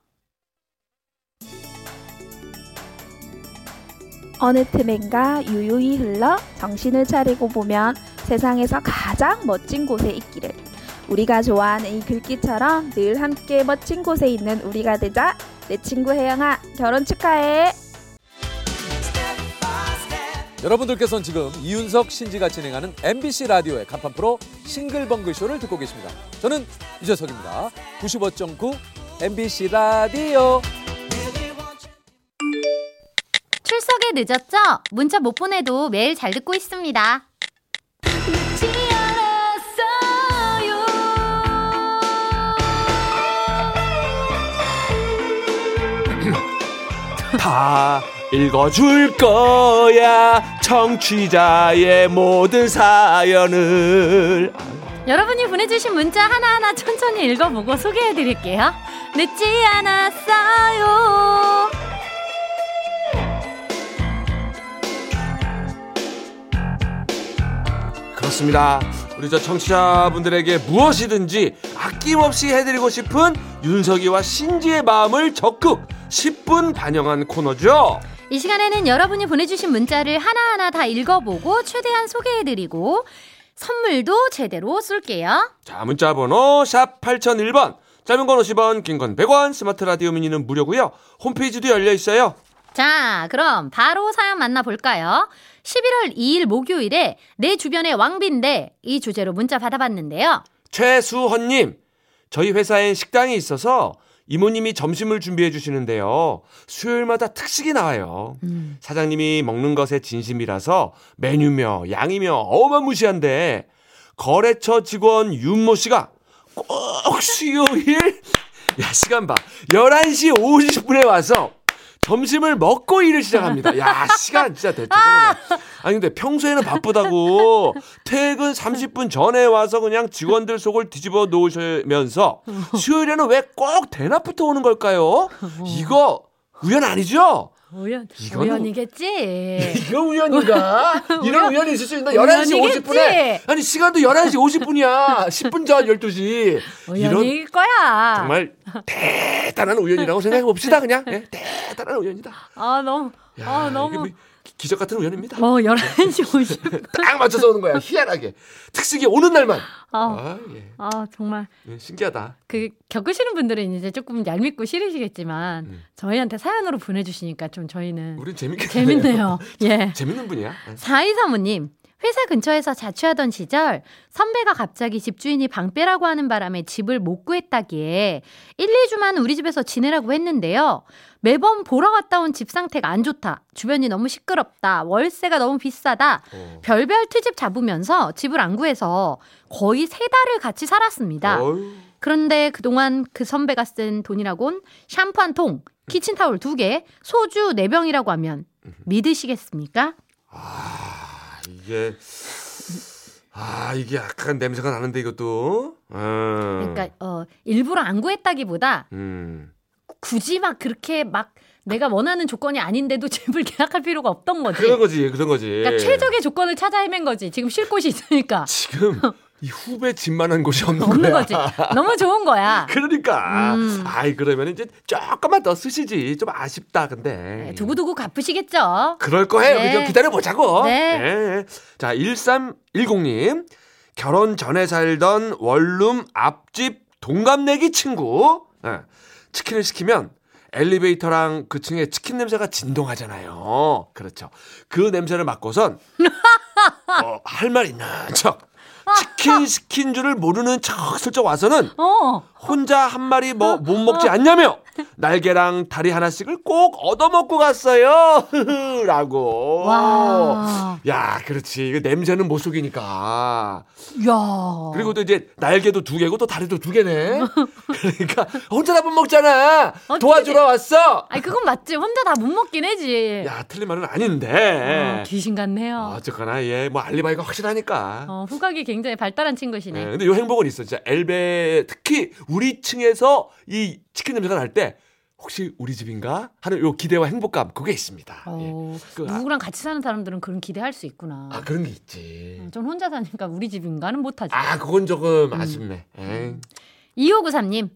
어느 4.43 4.65
틈엔가 4.67 5.45
유유히 5.47 5.97
흘러 5.97 6.37
정신을 6.59 7.05
차리고 7.07 7.49
보면 7.49 7.95
세상에서 8.25 8.81
가장 8.83 9.47
멋진 9.47 9.87
곳에 9.87 10.11
있기를. 10.11 10.51
우리가 11.11 11.43
좋아하는 11.43 11.99
이 11.99 12.01
글귀처럼 12.01 12.91
늘 12.91 13.21
함께 13.21 13.65
멋진 13.65 14.03
곳에 14.03 14.29
있는 14.29 14.61
우리가 14.63 14.97
되자. 14.97 15.37
내 15.69 15.77
친구 15.77 16.13
혜영아, 16.13 16.61
결혼 16.77 17.05
축하해. 17.05 17.73
여러분들께서는 20.63 21.25
지금 21.25 21.51
이윤석 21.63 22.11
신지가 22.11 22.49
진행하는 22.49 22.95
MBC 23.03 23.47
라디오의 23.47 23.87
간판 23.87 24.13
프로 24.13 24.39
싱글벙글 24.67 25.35
쇼를 25.35 25.59
듣고 25.59 25.79
계십니다. 25.79 26.11
저는 26.41 26.67
유재석입니다. 27.03 27.71
95.9 28.01 28.77
MBC 29.23 29.69
라디오. 29.69 30.61
출석에 33.63 34.13
늦었죠? 34.15 34.59
문자 34.91 35.19
못 35.19 35.35
보내도 35.35 35.89
매일 35.89 36.15
잘 36.15 36.33
듣고 36.33 36.55
있습니다. 36.55 37.30
다 47.41 48.03
읽어줄 48.31 49.17
거야 49.17 50.61
청취자의 50.63 52.09
모든 52.09 52.69
사연을 52.69 54.53
여러분이 55.09 55.47
보내주신 55.47 55.95
문자 55.95 56.25
하나하나 56.25 56.75
천천히 56.75 57.25
읽어보고 57.33 57.79
소개해드릴게요. 57.79 58.75
늦지 59.17 59.45
않았어요. 59.73 61.71
그렇습니다. 68.15 68.81
우리 69.17 69.31
저 69.31 69.39
청취자분들에게 69.39 70.59
무엇이든지 70.59 71.57
아낌없이 71.75 72.49
해드리고 72.49 72.91
싶은 72.91 73.35
윤석이와 73.65 74.21
신지의 74.21 74.83
마음을 74.83 75.33
적극 75.35 75.89
10분 76.11 76.75
반영한 76.75 77.27
코너죠. 77.27 78.01
이 78.31 78.39
시간에는 78.39 78.87
여러분이 78.87 79.27
보내주신 79.27 79.71
문자를 79.71 80.19
하나하나 80.19 80.71
다 80.71 80.85
읽어보고 80.87 81.63
최대한 81.63 82.07
소개해드리고 82.07 83.05
선물도 83.55 84.31
제대로 84.31 84.81
쏠게요. 84.81 85.51
자, 85.65 85.85
문자 85.85 86.15
번호 86.15 86.65
샵 86.65 87.01
8001번. 87.01 87.77
짧은 88.05 88.27
건 88.27 88.39
50원, 88.39 88.83
긴 88.83 88.99
건 88.99 89.15
100원, 89.15 89.53
스마트 89.53 89.85
라디오 89.85 90.11
미니는 90.13 90.47
무료고요. 90.47 90.91
홈페이지도 91.23 91.69
열려 91.69 91.93
있어요. 91.93 92.35
자, 92.73 93.29
그럼 93.31 93.71
바로 93.71 94.11
사연 94.13 94.39
만나볼까요? 94.39 95.29
11월 95.63 96.17
2일 96.17 96.47
목요일에 96.47 97.19
내 97.37 97.57
주변의 97.57 97.95
왕빈데 97.95 98.75
이 98.83 99.01
주제로 99.01 99.33
문자 99.33 99.59
받아봤는데요. 99.59 100.43
최수헌님, 100.71 101.77
저희 102.31 102.53
회사엔 102.53 102.95
식당이 102.95 103.35
있어서 103.37 103.93
이모님이 104.31 104.75
점심을 104.75 105.19
준비해 105.19 105.51
주시는데요. 105.51 106.43
수요일마다 106.69 107.27
특식이 107.27 107.73
나와요. 107.73 108.37
음. 108.45 108.79
사장님이 108.81 109.43
먹는 109.43 109.75
것에 109.75 109.99
진심이라서 109.99 110.93
메뉴며 111.17 111.91
양이며 111.91 112.33
어마무시한데 112.35 113.67
거래처 114.17 114.85
직원 114.85 115.35
윤모 115.35 115.75
씨가 115.75 116.11
꼭 116.55 117.21
수요일 117.21 117.97
야 118.81 118.93
시간 118.93 119.27
봐 119.27 119.35
11시 119.69 120.33
50분에 120.33 121.05
와서 121.05 121.51
점심을 122.03 122.57
먹고 122.57 123.03
일을 123.03 123.23
시작합니다. 123.23 123.77
야 123.79 124.07
시간 124.19 124.55
진짜 124.55 124.73
대충 124.75 124.89
아니 125.83 125.95
근데 125.95 126.15
평소에는 126.15 126.63
바쁘다고 126.63 127.75
퇴근 128.05 128.53
30분 128.53 129.11
전에 129.11 129.45
와서 129.45 129.81
그냥 129.81 130.09
직원들 130.09 130.59
속을 130.59 130.89
뒤집어 130.91 131.27
놓으시면서 131.27 132.41
수요일에는 132.77 133.29
왜 133.29 133.43
꼭 133.57 133.91
대낮부터 133.91 134.45
오는 134.47 134.63
걸까요? 134.63 135.29
이거 135.67 136.23
우연 136.63 136.83
아니죠? 136.85 137.51
우연, 137.73 138.09
이거는- 138.09 138.41
우연이겠지. 138.41 139.75
이거 139.89 140.01
우연인가? 140.03 141.05
이런 141.25 141.53
우연 141.53 141.69
이 141.69 141.73
있을 141.73 141.87
수 141.87 141.97
있나? 141.97 142.11
11시 142.13 142.53
우연이겠지. 142.61 142.81
50분에 142.81 143.41
아니 143.47 143.63
시간도 143.63 144.01
11시 144.01 144.35
50분이야. 144.35 145.29
10분 145.29 145.67
전 145.67 145.87
12시. 145.87 146.61
이런 146.97 147.15
우연일 147.15 147.47
거야. 147.49 148.15
정말 148.17 148.53
대단한 148.87 149.79
우연이라고 149.79 150.21
생각해 150.21 150.43
봅시다 150.43 150.81
그냥. 150.81 151.05
예, 151.09 151.25
대단한 151.31 151.97
우연이다. 151.99 152.33
아, 152.57 152.83
너무, 152.85 153.11
야, 153.41 153.49
아, 153.49 153.71
너무. 153.73 154.09
뭐 154.43 154.53
기적 154.57 154.79
같은 154.79 154.97
우연입니다. 154.99 155.37
어, 155.39 155.57
11시 155.57 156.25
50분. 156.25 156.87
딱 156.93 157.19
맞춰서 157.19 157.49
오는 157.49 157.61
거야. 157.61 157.79
희한하게. 157.81 158.35
특식이 158.73 159.07
오는 159.07 159.33
날만. 159.33 159.59
아, 159.93 159.99
아, 159.99 160.39
예. 160.55 160.73
아, 160.79 161.07
정말. 161.15 161.47
예, 161.69 161.79
신기하다. 161.79 162.37
그 162.47 162.69
겪으시는 162.89 163.35
분들은 163.35 163.75
이제 163.75 163.91
조금 163.91 164.25
얄밉고 164.25 164.65
싫으시겠지만 164.65 165.65
음. 165.67 165.83
저희한테 165.97 166.39
사연으로 166.39 166.79
보내 166.79 167.03
주시니까 167.03 167.49
좀 167.49 167.69
저희는 167.69 168.19
우린 168.19 168.37
재밌게 168.37 168.69
재밌네요. 168.69 169.39
예. 169.63 169.93
재밌는 169.95 170.29
분이야. 170.29 170.53
예. 170.71 170.75
4235님, 170.75 171.71
회사 172.03 172.25
근처에서 172.27 172.73
자취하던 172.75 173.31
시절 173.31 173.83
선배가 174.11 174.55
갑자기 174.55 175.01
집주인이 175.01 175.47
방 175.49 175.73
빼라고 175.75 176.07
하는 176.07 176.29
바람에 176.29 176.63
집을 176.63 176.99
못 176.99 177.25
구했다기에 177.25 178.23
1, 178.57 178.67
2주만 178.67 179.23
우리 179.23 179.37
집에서 179.37 179.63
지내라고 179.63 180.13
했는데요. 180.13 180.83
매번 181.21 181.65
보러 181.65 181.91
갔다 181.91 182.21
온 182.21 182.33
집 182.33 182.51
상태가 182.51 182.89
안 182.89 183.03
좋다. 183.03 183.43
주변이 183.55 183.89
너무 183.89 184.09
시끄럽다. 184.09 184.85
월세가 184.85 185.39
너무 185.39 185.59
비싸다. 185.59 186.23
어. 186.33 186.61
별별 186.63 187.07
트집 187.09 187.37
잡으면서 187.37 188.13
집을 188.13 188.41
안 188.41 188.57
구해서 188.57 189.19
거의 189.51 189.87
세 189.87 189.99
달을 189.99 190.39
같이 190.41 190.67
살았습니다. 190.67 191.43
어휴. 191.43 191.73
그런데 191.99 192.49
그동안 192.51 193.05
그 193.13 193.25
선배가 193.25 193.65
쓴 193.67 194.03
돈이라곤 194.03 194.63
샴푸 194.89 195.21
한 195.21 195.35
통, 195.35 195.63
키친타올 195.91 196.39
두 196.39 196.55
개, 196.57 196.85
소주 197.03 197.53
네 197.55 197.69
병이라고 197.69 198.11
하면 198.13 198.47
믿으시겠습니까? 198.87 199.95
아, 200.31 200.70
이게 201.49 201.95
아, 203.33 203.73
이게 203.75 203.97
약간 203.97 204.39
냄새가 204.39 204.71
나는데 204.71 205.01
이것도. 205.01 205.77
어. 205.89 206.61
그러니까 206.63 206.89
어, 207.05 207.25
일부러 207.45 207.81
안 207.81 208.01
구했다기보다 208.01 208.89
음. 208.93 209.53
굳이 210.01 210.39
막 210.39 210.59
그렇게 210.59 211.05
막 211.05 211.33
내가 211.65 211.89
원하는 211.89 212.27
조건이 212.27 212.59
아닌데도 212.59 213.07
집을 213.09 213.45
계약할 213.45 213.83
필요가 213.83 214.09
없던 214.09 214.43
거지. 214.43 214.61
그런 214.61 214.79
거지. 214.79 215.11
그런 215.11 215.29
거지. 215.29 215.47
그러니까 215.47 215.79
최적의 215.79 216.21
조건을 216.21 216.57
찾아 216.57 216.81
헤맨 216.81 217.05
거지. 217.05 217.31
지금 217.31 217.49
쉴 217.49 217.69
곳이 217.69 217.89
있으니까 217.89 218.45
지금 218.47 219.01
이 219.43 219.49
후배 219.49 219.93
집만한 219.95 220.43
곳이 220.43 220.65
없는 220.65 220.83
없는 220.83 221.11
거야. 221.11 221.23
거지. 221.25 221.35
너무 221.75 221.97
좋은 221.97 222.25
거야. 222.25 222.67
그러니까. 222.71 223.55
음. 223.55 223.83
아이 223.87 224.15
그러면 224.15 224.49
이제 224.49 224.67
조금만 224.87 225.43
더 225.43 225.55
쓰시지. 225.55 226.17
좀 226.19 226.29
아쉽다. 226.31 226.89
근데. 226.89 227.17
네, 227.17 227.55
두고두고 227.55 227.95
갚으시겠죠. 227.95 228.97
그럴 229.01 229.27
거예요. 229.29 229.59
네. 229.59 229.73
그죠? 229.73 229.87
기다려 229.87 230.11
보자고. 230.11 230.65
네. 230.65 231.45
자, 231.79 231.95
1310님. 231.95 233.47
결혼 233.97 234.37
전에 234.37 234.67
살던 234.67 235.37
원룸 235.41 236.05
앞집 236.15 236.83
동갑내기 237.01 237.73
친구. 237.73 238.47
예. 238.67 238.81
치킨을 239.33 239.63
시키면 239.65 240.11
엘리베이터랑 240.53 241.47
그 241.49 241.61
층에 241.61 241.87
치킨 241.87 242.19
냄새가 242.19 242.49
진동하잖아요. 242.49 243.89
그렇죠. 243.95 244.31
그 244.69 244.81
냄새를 244.81 245.25
맡고선 245.25 245.79
어, 247.05 247.21
할말 247.25 247.67
있는 247.67 247.87
척. 248.15 248.50
치킨 248.99 249.47
시킨 249.47 249.95
줄을 249.95 250.15
모르는 250.15 250.61
척 250.63 250.99
슬쩍 250.99 251.25
와서는 251.27 251.71
어. 251.77 252.23
혼자 252.41 252.81
한 252.87 253.01
마리 253.01 253.35
뭐 253.35 253.57
못 253.57 253.79
먹지 253.79 254.09
않냐며 254.09 254.59
날개랑 254.97 255.69
다리 255.69 255.91
하나씩을 255.91 256.39
꼭 256.45 256.77
얻어먹고 256.83 257.39
갔어요. 257.39 258.27
라고. 258.87 259.63
와. 259.67 260.79
야, 260.87 261.21
그렇지. 261.25 261.69
이거 261.69 261.81
냄새는 261.83 262.29
못 262.29 262.39
속이니까. 262.39 263.65
야. 264.09 264.71
그리고 264.75 264.95
또 264.95 265.01
이제 265.03 265.29
날개도 265.37 265.83
두 265.83 265.97
개고 265.99 266.17
또 266.19 266.27
다리도 266.27 266.59
두 266.59 266.71
개네. 266.71 267.21
그러니까 267.67 268.27
혼자 268.51 268.75
다 268.75 268.81
못 268.81 268.91
먹잖아. 268.93 269.75
도와주러 270.01 270.45
왔어. 270.45 271.07
아니 271.11 271.21
그건 271.23 271.45
맞지. 271.45 271.77
혼자 271.77 272.03
다 272.05 272.15
못 272.21 272.27
먹긴 272.27 272.65
해지. 272.65 273.23
야, 273.27 273.43
틀린 273.47 273.69
말은 273.69 273.85
아닌데. 273.85 275.01
어, 275.01 275.03
귀신 275.07 275.35
같네요. 275.35 275.95
어쨌거나 275.97 276.43
얘뭐 276.45 276.81
알리바이가 276.81 277.23
확실하니까. 277.23 278.07
어, 278.09 278.27
후각이 278.29 278.65
굉장히 278.65 278.97
발달한 278.97 279.37
친구시네. 279.37 279.85
네, 279.85 279.91
근데 279.91 280.07
요 280.07 280.15
행복은 280.15 280.47
있어. 280.47 280.65
진짜 280.65 280.83
엘베 280.87 281.65
특히 281.69 282.11
우리 282.29 282.61
층에서 282.61 283.29
이 283.47 283.79
치킨 283.93 284.15
냄새가 284.15 284.35
날 284.37 284.53
때 284.53 284.77
혹시 285.23 285.55
우리 285.59 285.75
집인가 285.75 286.31
하는 286.41 286.59
요 286.61 286.73
기대와 286.73 287.07
행복감 287.07 287.51
그게 287.53 287.73
있습니다. 287.73 288.15
예. 288.15 288.21
어, 288.27 288.77
그, 288.95 289.07
아, 289.09 289.19
누구랑 289.19 289.39
같이 289.39 289.63
사는 289.63 289.81
사람들은 289.81 290.21
그런 290.21 290.41
기대할 290.41 290.73
수 290.73 290.87
있구나. 290.87 291.29
아 291.31 291.43
그런 291.43 291.65
게 291.65 291.71
있지. 291.71 292.41
어, 292.43 292.49
전 292.51 292.65
혼자 292.65 292.89
사니까 292.89 293.27
우리 293.27 293.49
집인가는 293.49 294.01
못하지. 294.01 294.35
아 294.35 294.59
그건 294.59 294.87
조금 294.87 295.33
아쉽네. 295.33 295.87
에이. 295.99 296.35
2593님. 296.97 297.71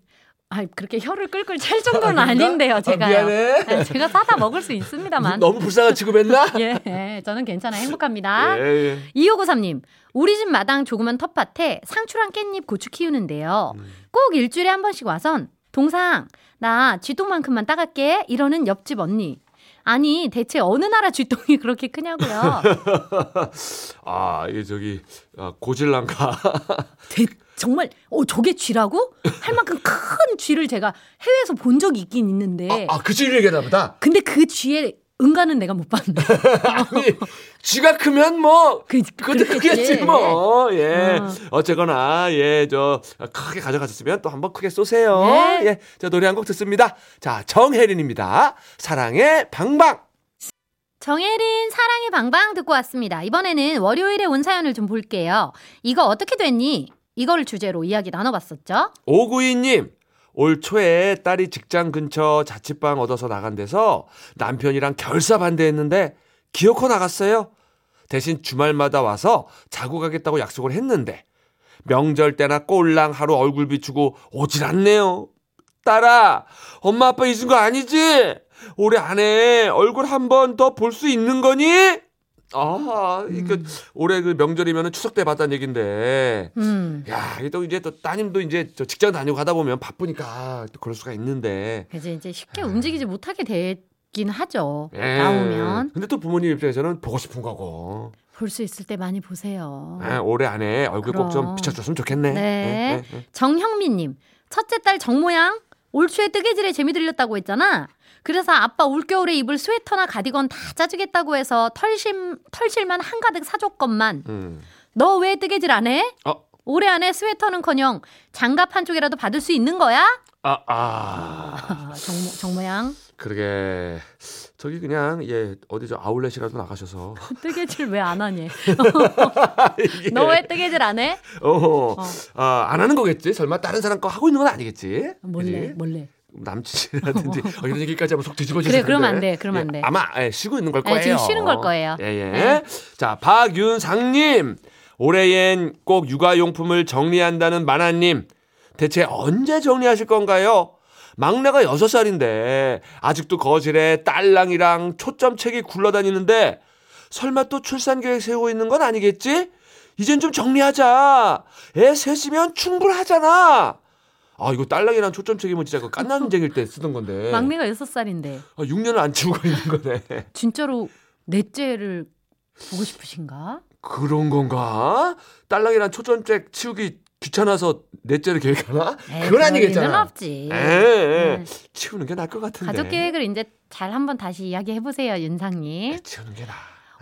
아, 0.50 0.64
그렇게 0.76 0.98
혀를 1.00 1.28
끌끌 1.28 1.58
찰 1.58 1.82
정도는 1.82 2.16
아, 2.20 2.28
아, 2.28 2.34
닌데요 2.34 2.76
아. 2.76 2.96
미안해. 2.96 3.64
아니, 3.66 3.84
제가 3.84 4.06
사다 4.08 4.36
먹을 4.36 4.62
수 4.62 4.72
있습니다만. 4.72 5.40
너무 5.40 5.58
불쌍한 5.58 5.94
취급했나? 5.94 6.46
예, 6.60 6.78
예, 6.86 7.22
저는 7.24 7.44
괜찮아 7.44 7.76
행복합니다. 7.76 8.58
예, 8.60 8.62
예. 8.62 8.98
2593님, 9.16 9.82
우리 10.12 10.36
집 10.36 10.48
마당 10.48 10.84
조그만 10.84 11.18
텃밭에 11.18 11.80
상추랑 11.84 12.30
깻잎, 12.30 12.66
고추 12.66 12.88
키우는데요. 12.90 13.72
음. 13.76 13.92
꼭 14.12 14.36
일주일에 14.36 14.68
한 14.68 14.80
번씩 14.82 15.06
와선 15.06 15.48
동상 15.84 16.28
나 16.58 16.98
쥐똥만큼만 16.98 17.66
따갈게 17.66 18.24
이러는 18.28 18.68
옆집 18.68 19.00
언니. 19.00 19.40
아니 19.82 20.30
대체 20.32 20.60
어느 20.60 20.84
나라 20.86 21.10
쥐똥이 21.10 21.58
그렇게 21.58 21.88
크냐고요. 21.88 22.62
아 24.06 24.46
이게 24.48 24.62
저기 24.62 25.02
아, 25.36 25.52
고질란가. 25.58 26.30
대- 27.10 27.26
정말 27.56 27.90
어 28.10 28.24
저게 28.24 28.54
쥐라고? 28.54 29.14
할 29.40 29.54
만큼 29.54 29.78
큰 29.82 30.38
쥐를 30.38 30.68
제가 30.68 30.94
해외에서 31.20 31.54
본 31.54 31.78
적이 31.80 32.00
있긴 32.00 32.28
있는데 32.28 32.86
아, 32.88 32.98
그 32.98 33.12
쥐를 33.12 33.36
얘기하나 33.38 33.60
보다. 33.60 33.96
근데 33.98 34.20
그 34.20 34.46
쥐의 34.46 34.96
응가는 35.22 35.58
내가 35.60 35.74
못 35.74 35.88
봤네. 35.88 36.14
아니 36.74 37.04
쥐가 37.62 37.96
크면 37.98 38.40
뭐 38.40 38.84
그, 38.86 39.00
그것도. 39.16 39.44
크겠지 39.44 39.98
뭐. 39.98 40.68
예. 40.72 41.18
어. 41.20 41.28
어쨌거나 41.52 42.32
예, 42.32 42.66
저 42.68 43.00
크게 43.32 43.60
가져가셨으면 43.60 44.22
또 44.22 44.28
한번 44.28 44.52
크게 44.52 44.70
쏘세요. 44.70 45.24
네. 45.24 45.60
예. 45.66 45.80
자, 45.98 46.08
노래 46.08 46.26
한 46.26 46.34
곡 46.34 46.46
듣습니다. 46.46 46.96
자, 47.20 47.44
정혜린입니다. 47.46 48.56
사랑의 48.78 49.50
방방. 49.52 50.00
정혜린 50.98 51.70
사랑의 51.70 52.10
방방 52.10 52.54
듣고 52.54 52.72
왔습니다. 52.72 53.22
이번에는 53.22 53.78
월요일에 53.78 54.24
온 54.24 54.42
사연을 54.42 54.74
좀 54.74 54.86
볼게요. 54.86 55.52
이거 55.82 56.04
어떻게 56.06 56.36
됐니? 56.36 56.88
이거를 57.14 57.44
주제로 57.44 57.84
이야기 57.84 58.10
나눠봤었죠. 58.10 58.90
오구이님. 59.06 59.92
올 60.34 60.60
초에 60.60 61.16
딸이 61.16 61.48
직장 61.50 61.92
근처 61.92 62.44
자취방 62.46 63.00
얻어서 63.00 63.28
나간 63.28 63.54
데서 63.54 64.06
남편이랑 64.36 64.94
결사 64.96 65.38
반대했는데 65.38 66.16
기어코 66.52 66.88
나갔어요. 66.88 67.50
대신 68.08 68.42
주말마다 68.42 69.02
와서 69.02 69.46
자고 69.70 69.98
가겠다고 69.98 70.38
약속을 70.40 70.72
했는데 70.72 71.24
명절 71.84 72.36
때나 72.36 72.60
꼴랑 72.60 73.12
하루 73.12 73.34
얼굴 73.34 73.68
비추고 73.68 74.16
오질 74.32 74.64
않네요. 74.64 75.28
딸아, 75.84 76.46
엄마 76.80 77.08
아빠 77.08 77.26
잊은 77.26 77.46
거 77.46 77.54
아니지? 77.56 78.34
올해 78.76 78.98
안에 78.98 79.68
얼굴 79.68 80.06
한 80.06 80.28
번 80.28 80.56
더 80.56 80.74
볼 80.74 80.92
수 80.92 81.08
있는 81.08 81.40
거니? 81.42 81.64
아, 82.54 83.26
이그 83.30 83.62
올해 83.94 84.20
그 84.22 84.34
명절이면 84.38 84.92
추석 84.92 85.14
때 85.14 85.24
봤다는 85.24 85.52
얘긴데. 85.54 86.52
음. 86.56 87.04
야, 87.08 87.36
또 87.52 87.64
이제 87.64 87.80
또 87.80 88.00
따님도 88.00 88.40
이제 88.40 88.70
저 88.74 88.84
직장 88.84 89.12
다니고 89.12 89.36
가다 89.36 89.52
보면 89.54 89.78
바쁘니까 89.80 90.66
또 90.72 90.80
그럴 90.80 90.94
수가 90.94 91.12
있는데. 91.12 91.86
그래서 91.90 92.10
이제 92.10 92.32
쉽게 92.32 92.62
움직이지 92.62 93.04
못하게 93.04 93.44
되긴 93.44 94.28
하죠. 94.30 94.90
예. 94.94 95.18
나오면 95.18 95.90
근데 95.92 96.06
또 96.06 96.18
부모님 96.20 96.52
입장에서는 96.52 97.00
보고 97.00 97.18
싶은 97.18 97.42
거고. 97.42 98.12
볼 98.36 98.50
수 98.50 98.62
있을 98.64 98.84
때 98.84 98.96
많이 98.96 99.20
보세요. 99.20 100.00
예, 100.10 100.16
올해 100.16 100.46
안에 100.46 100.86
얼굴 100.86 101.12
꼭 101.12 101.30
좀. 101.30 101.54
비춰줬으면 101.54 101.94
좋겠네. 101.94 102.32
네. 102.32 102.40
예, 102.40 103.14
예, 103.14 103.16
예. 103.18 103.26
정형민님, 103.32 104.16
첫째 104.50 104.78
딸 104.78 104.98
정모양 104.98 105.60
올 105.92 106.08
초에 106.08 106.28
뜨개질에 106.28 106.72
재미 106.72 106.92
들렸다고 106.92 107.36
했잖아. 107.36 107.86
그래서 108.24 108.50
아빠 108.52 108.84
올겨울에 108.84 109.34
입을 109.36 109.58
스웨터나 109.58 110.06
가디건 110.06 110.48
다 110.48 110.56
짜주겠다고 110.74 111.36
해서 111.36 111.70
털실 111.74 112.36
털실만 112.50 113.00
한가득 113.00 113.44
사줬건만 113.44 114.24
음. 114.28 114.62
너왜 114.94 115.36
뜨개질 115.36 115.70
안 115.70 115.86
해? 115.86 116.10
어, 116.24 116.34
올해 116.64 116.88
안에 116.88 117.12
스웨터는커녕 117.12 118.00
장갑 118.32 118.74
한 118.74 118.84
쪽이라도 118.86 119.16
받을 119.16 119.40
수 119.40 119.52
있는 119.52 119.78
거야? 119.78 120.04
아, 120.42 120.58
아. 120.66 121.56
아, 121.68 121.92
정모 121.94 122.30
정모양 122.38 122.94
그러게. 123.16 123.98
저기 124.56 124.80
그냥 124.80 125.22
예 125.28 125.54
어디 125.68 125.86
저 125.86 125.96
아울렛이라도 126.02 126.56
나가셔서 126.56 127.14
뜨개질 127.42 127.86
왜 127.90 128.00
안 128.00 128.20
하니? 128.20 128.48
너 130.12 130.26
왜 130.26 130.46
뜨개질 130.46 130.82
안 130.82 130.98
해? 130.98 131.18
어, 131.42 131.96
아, 132.34 132.66
안 132.70 132.80
하는 132.80 132.94
거겠지? 132.94 133.32
설마 133.34 133.60
다른 133.60 133.80
사람 133.82 134.00
거 134.00 134.08
하고 134.08 134.28
있는 134.28 134.38
건 134.38 134.48
아니겠지? 134.48 135.12
몰래 135.20 135.60
그지? 135.60 135.72
몰래. 135.76 136.08
남친이라든지 136.36 137.40
어, 137.40 137.66
이런 137.66 137.80
얘기까지 137.80 138.14
하면 138.14 138.22
속 138.22 138.36
뒤집어질 138.36 138.70
그래, 138.70 138.78
텐데. 138.78 138.86
그러면 138.86 139.08
안 139.14 139.20
돼, 139.20 139.36
그러면 139.38 139.60
예, 139.60 139.62
안 139.62 139.72
돼. 139.72 139.80
아마 139.84 140.06
예, 140.18 140.30
쉬고 140.30 140.58
있는 140.58 140.72
걸 140.72 140.82
예, 140.86 140.90
거예요. 140.90 141.02
지금 141.02 141.18
쉬는 141.18 141.44
걸 141.44 141.60
거예요. 141.60 141.96
예, 142.00 142.04
예. 142.04 142.30
네. 142.30 142.62
자, 142.96 143.16
박윤상님. 143.20 144.56
올해엔 144.98 145.74
꼭 145.84 146.08
육아용품을 146.08 146.86
정리한다는 146.86 147.66
만화님. 147.66 148.28
대체 148.76 149.04
언제 149.08 149.60
정리하실 149.60 150.06
건가요? 150.06 150.70
막내가 151.16 151.62
6살인데 151.62 152.80
아직도 153.00 153.38
거실에 153.38 154.02
딸랑이랑 154.04 154.96
초점책이 154.96 155.62
굴러다니는데 155.62 156.60
설마 157.10 157.44
또 157.44 157.60
출산 157.62 158.00
계획 158.00 158.20
세우고 158.20 158.50
있는 158.50 158.68
건 158.68 158.82
아니겠지? 158.82 159.50
이젠 159.96 160.18
좀 160.18 160.32
정리하자. 160.32 161.44
애 161.76 161.94
셋이면 161.94 162.54
충분하잖아. 162.54 163.78
아, 164.38 164.52
이거 164.52 164.64
딸랑이랑 164.64 165.12
초점책이면 165.12 165.64
진짜 165.64 165.80
그 165.84 165.90
깐난쟁일 165.90 166.52
때 166.52 166.66
쓰던 166.66 166.92
건데. 166.92 167.30
막내가 167.30 167.68
여섯 167.68 167.84
살인데 167.84 168.40
아, 168.56 168.62
6년을 168.62 168.98
안 168.98 169.12
치우고 169.12 169.38
있는 169.46 169.60
거네. 169.64 170.26
진짜로 170.32 170.88
넷째를 171.26 172.06
보고 172.70 172.84
싶으신가? 172.84 173.60
그런 173.80 174.30
건가? 174.30 175.16
딸랑이랑 175.48 175.90
초점책 175.90 176.52
치우기 176.52 176.98
귀찮아서 177.20 177.82
넷째를 178.02 178.40
계획하나? 178.40 178.96
에이, 179.10 179.22
그건 179.28 179.42
아니겠잖아. 179.42 180.02
없지. 180.02 180.50
에, 180.52 180.56
에, 180.56 181.36
음. 181.36 181.46
치우는 181.72 182.06
게 182.06 182.14
나을 182.14 182.28
것 182.28 182.40
같은데. 182.40 182.70
가족 182.70 182.90
계획을 182.90 183.22
이제 183.22 183.44
잘 183.70 183.92
한번 183.92 184.16
다시 184.18 184.44
이야기해 184.46 184.80
보세요, 184.80 185.14
윤상님. 185.16 185.94
에, 185.94 185.98
치우는 186.00 186.34
게 186.34 186.44
나. 186.44 186.52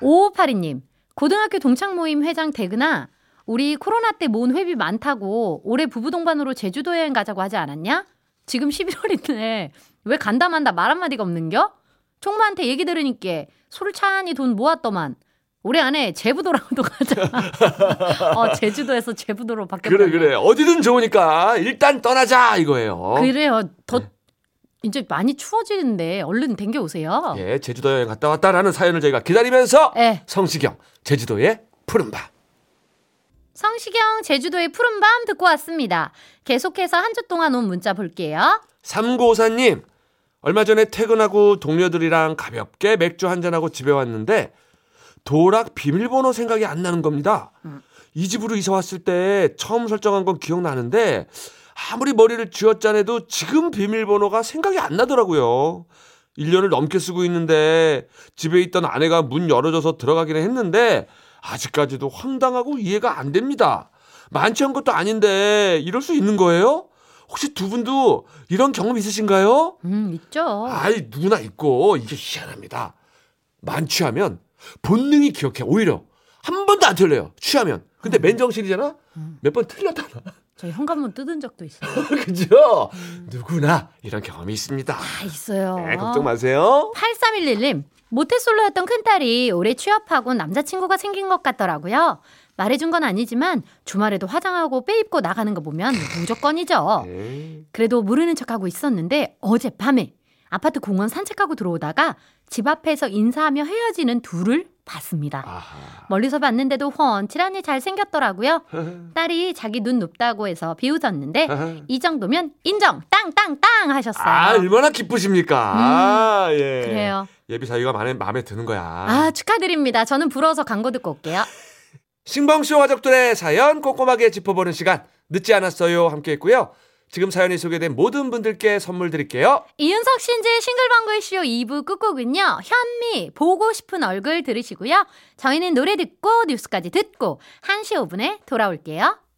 5582님, 0.01 0.83
고등학교 1.15 1.59
동창 1.59 1.97
모임 1.97 2.25
회장 2.25 2.53
대근아, 2.53 3.09
우리 3.47 3.77
코로나 3.77 4.13
때 4.13 4.29
모은 4.29 4.55
회비 4.57 4.75
많다고 4.77 5.63
올해 5.65 5.87
부부 5.87 6.11
동반으로 6.11 6.55
제주도 6.55 6.97
여행 6.99 7.13
가자고 7.13 7.41
하지 7.41 7.57
않았냐? 7.57 8.05
지금 8.47 8.69
11월인데 8.69 9.71
왜 10.05 10.17
간다 10.17 10.49
만다 10.49 10.73
말 10.73 10.91
한마디가 10.91 11.23
없는겨? 11.23 11.73
총무한테 12.21 12.67
얘기 12.67 12.85
들으니까 12.85 13.47
솔찬히 13.69 14.35
돈 14.35 14.55
모았더만 14.57 15.17
올해 15.65 15.81
안에 15.81 16.13
제부도라고도 16.13 16.83
가자. 16.83 17.23
어, 18.37 18.53
제주도에서 18.53 19.13
제부도로 19.13 19.67
바뀌었다. 19.67 19.97
그래 19.97 20.11
그래 20.11 20.35
어디든 20.35 20.83
좋으니까 20.83 21.57
일단 21.59 22.01
떠나자 22.01 22.57
이거예요. 22.57 23.15
그래요. 23.21 23.63
더 23.87 24.01
이제 24.83 25.05
많이 25.09 25.35
추워지는데 25.37 26.23
얼른 26.23 26.57
댕겨 26.57 26.81
오세요. 26.81 27.35
예, 27.39 27.61
제주도 27.61 27.91
여행 27.93 28.09
갔다 28.09 28.29
왔다라는 28.29 28.73
사연을 28.73 29.01
저희가 29.01 29.21
기다리면서 29.21 29.93
예. 29.97 30.23
성시경 30.27 30.77
제주도의 31.05 31.61
푸른 31.87 32.11
밤. 32.11 32.23
성시경 33.55 34.23
제주도의 34.23 34.69
푸른밤 34.73 35.25
듣고 35.27 35.45
왔습니다. 35.47 36.13
계속해서 36.45 36.97
한 36.97 37.13
주 37.13 37.23
동안 37.29 37.55
온 37.55 37.67
문자 37.67 37.93
볼게요. 37.93 38.61
삼고사님 38.83 39.83
얼마 40.41 40.65
전에 40.65 40.87
퇴근하고 40.87 41.61
동료들이랑 41.61 42.37
가볍게 42.37 42.97
맥주 42.97 43.29
한잔하고 43.29 43.69
집에 43.69 43.91
왔는데 43.91 44.53
도락 45.25 45.75
비밀번호 45.75 46.33
생각이 46.33 46.65
안 46.65 46.83
나는 46.83 47.03
겁니다. 47.03 47.53
이 48.15 48.27
집으로 48.29 48.57
이사 48.57 48.73
왔을 48.73 49.01
때 49.01 49.51
처음 49.59 49.87
설정한 49.87 50.25
건 50.25 50.39
기억나는데 50.39 51.29
아무리 51.93 52.13
머리를 52.13 52.51
쥐어짜내도 52.51 53.27
지금 53.27 53.71
비밀번호가 53.71 54.43
생각이 54.43 54.79
안 54.79 54.97
나더라고요. 54.97 55.85
1년을 56.39 56.71
넘게 56.71 56.99
쓰고 56.99 57.25
있는데 57.27 58.09
집에 58.35 58.61
있던 58.63 58.85
아내가 58.87 59.21
문 59.23 59.51
열어줘서 59.51 59.99
들어가기는 59.99 60.41
했는데 60.43 61.07
아직까지도 61.43 62.09
황당하고 62.09 62.79
이해가 62.79 63.19
안 63.19 63.33
됩니다. 63.33 63.91
많지 64.31 64.65
않은 64.65 64.73
것도 64.73 64.93
아닌데 64.93 65.81
이럴 65.85 66.01
수 66.01 66.15
있는 66.15 66.37
거예요? 66.37 66.87
혹시 67.29 67.55
두 67.55 67.69
분도 67.69 68.27
이런 68.49 68.73
경험 68.73 68.97
있으신가요? 68.97 69.79
음, 69.85 70.13
있죠. 70.15 70.67
아이 70.69 71.09
누구나 71.11 71.39
있고 71.41 71.97
이게 71.97 72.17
희한합니다. 72.19 72.95
만취하면 73.61 74.41
본능이 74.83 75.31
기억해 75.33 75.63
오히려 75.65 76.03
한 76.43 76.67
번도 76.67 76.87
안 76.87 76.95
틀려요. 76.95 77.33
취하면. 77.41 77.85
근데 78.01 78.19
맨정신이잖아. 78.19 78.97
몇번 79.41 79.67
틀렸다나. 79.67 80.09
저 80.57 80.69
현관문 80.69 81.13
뜯은 81.15 81.41
적도 81.41 81.65
있어요. 81.65 81.91
그죠? 82.25 82.91
누구나 83.31 83.91
이런 84.03 84.23
경험이 84.23 84.53
있습니다. 84.55 84.95
다 84.97 85.25
있어요. 85.25 85.77
네, 85.77 85.97
걱정 85.97 86.25
마세요. 86.25 86.93
8311님, 86.97 87.85
모태솔로였던 88.13 88.85
큰딸이 88.85 89.51
올해 89.53 89.73
취업하고 89.73 90.35
남자친구가 90.35 90.99
생긴 90.99 91.31
것 91.31 91.43
같더라고요. 91.43 92.21
말해준 92.57 92.91
건 92.91 93.05
아니지만 93.05 93.63
주말에도 93.87 94.27
화장하고 94.27 94.85
빼 94.85 94.99
입고 95.01 95.21
나가는 95.21 95.53
거 95.55 95.63
보면 95.63 95.95
무조건이죠. 96.21 97.07
에이, 97.09 97.65
그래도 97.73 98.03
모르는 98.03 98.35
척하고 98.35 98.67
있었는데 98.67 99.39
어젯밤에 99.41 100.13
아파트 100.51 100.79
공원 100.79 101.09
산책하고 101.09 101.55
들어오다가 101.55 102.17
집 102.51 102.69
앞에서 102.69 103.09
인사하며 103.09 103.65
헤어지는 103.65 104.21
둘을 104.21 104.67
봤습니다. 104.85 105.43
아하. 105.47 106.07
멀리서 106.09 106.39
봤는데도 106.39 106.91
훤칠하니 106.91 107.63
잘생겼더라고요. 107.63 108.63
딸이 109.15 109.55
자기 109.55 109.81
눈 109.81 109.99
높다고 109.99 110.49
해서 110.49 110.75
비웃었는데 110.75 111.49
이 111.89 112.01
정도면 112.01 112.53
인정 112.65 113.01
땅땅땅 113.11 113.91
하셨어요. 113.91 114.27
아, 114.27 114.53
얼마나 114.55 114.91
기쁘십니까? 114.91 115.57
아, 115.57 116.49
예. 116.53 116.83
그래요. 116.85 117.29
예비 117.49 117.67
사위가 117.67 117.93
마음에, 117.93 118.15
마음에 118.15 118.43
드는 118.43 118.65
거야. 118.65 118.83
아 118.83 119.31
축하드립니다. 119.31 120.05
저는 120.05 120.29
부러워서 120.29 120.65
광고 120.65 120.91
듣고 120.91 121.13
올게요. 121.13 121.43
신봉쇼 122.25 122.79
가족들의 122.79 123.35
사연 123.35 123.81
꼼꼼하게 123.81 124.31
짚어보는 124.31 124.73
시간 124.73 125.05
늦지 125.29 125.55
않았어요 125.55 126.09
함께 126.09 126.33
했고요. 126.33 126.71
지금 127.13 127.31
사연이 127.31 127.59
소개된 127.59 127.95
모든 127.95 128.31
분들께 128.31 128.79
선물 128.79 129.11
드릴게요. 129.11 129.67
이윤석 129.77 130.19
신지의 130.19 130.63
싱글벙글 130.63 131.21
쇼 131.21 131.37
2부 131.43 131.85
끝곡은요. 131.85 132.61
현미 132.65 133.33
보고 133.35 133.71
싶은 133.75 134.03
얼굴 134.03 134.43
들으시고요. 134.43 135.07
저희는 135.37 135.75
노래 135.75 135.97
듣고 135.97 136.45
뉴스까지 136.49 136.89
듣고 136.89 137.39
1시 137.61 138.09
5분에 138.09 138.39
돌아올게요. 138.47 139.22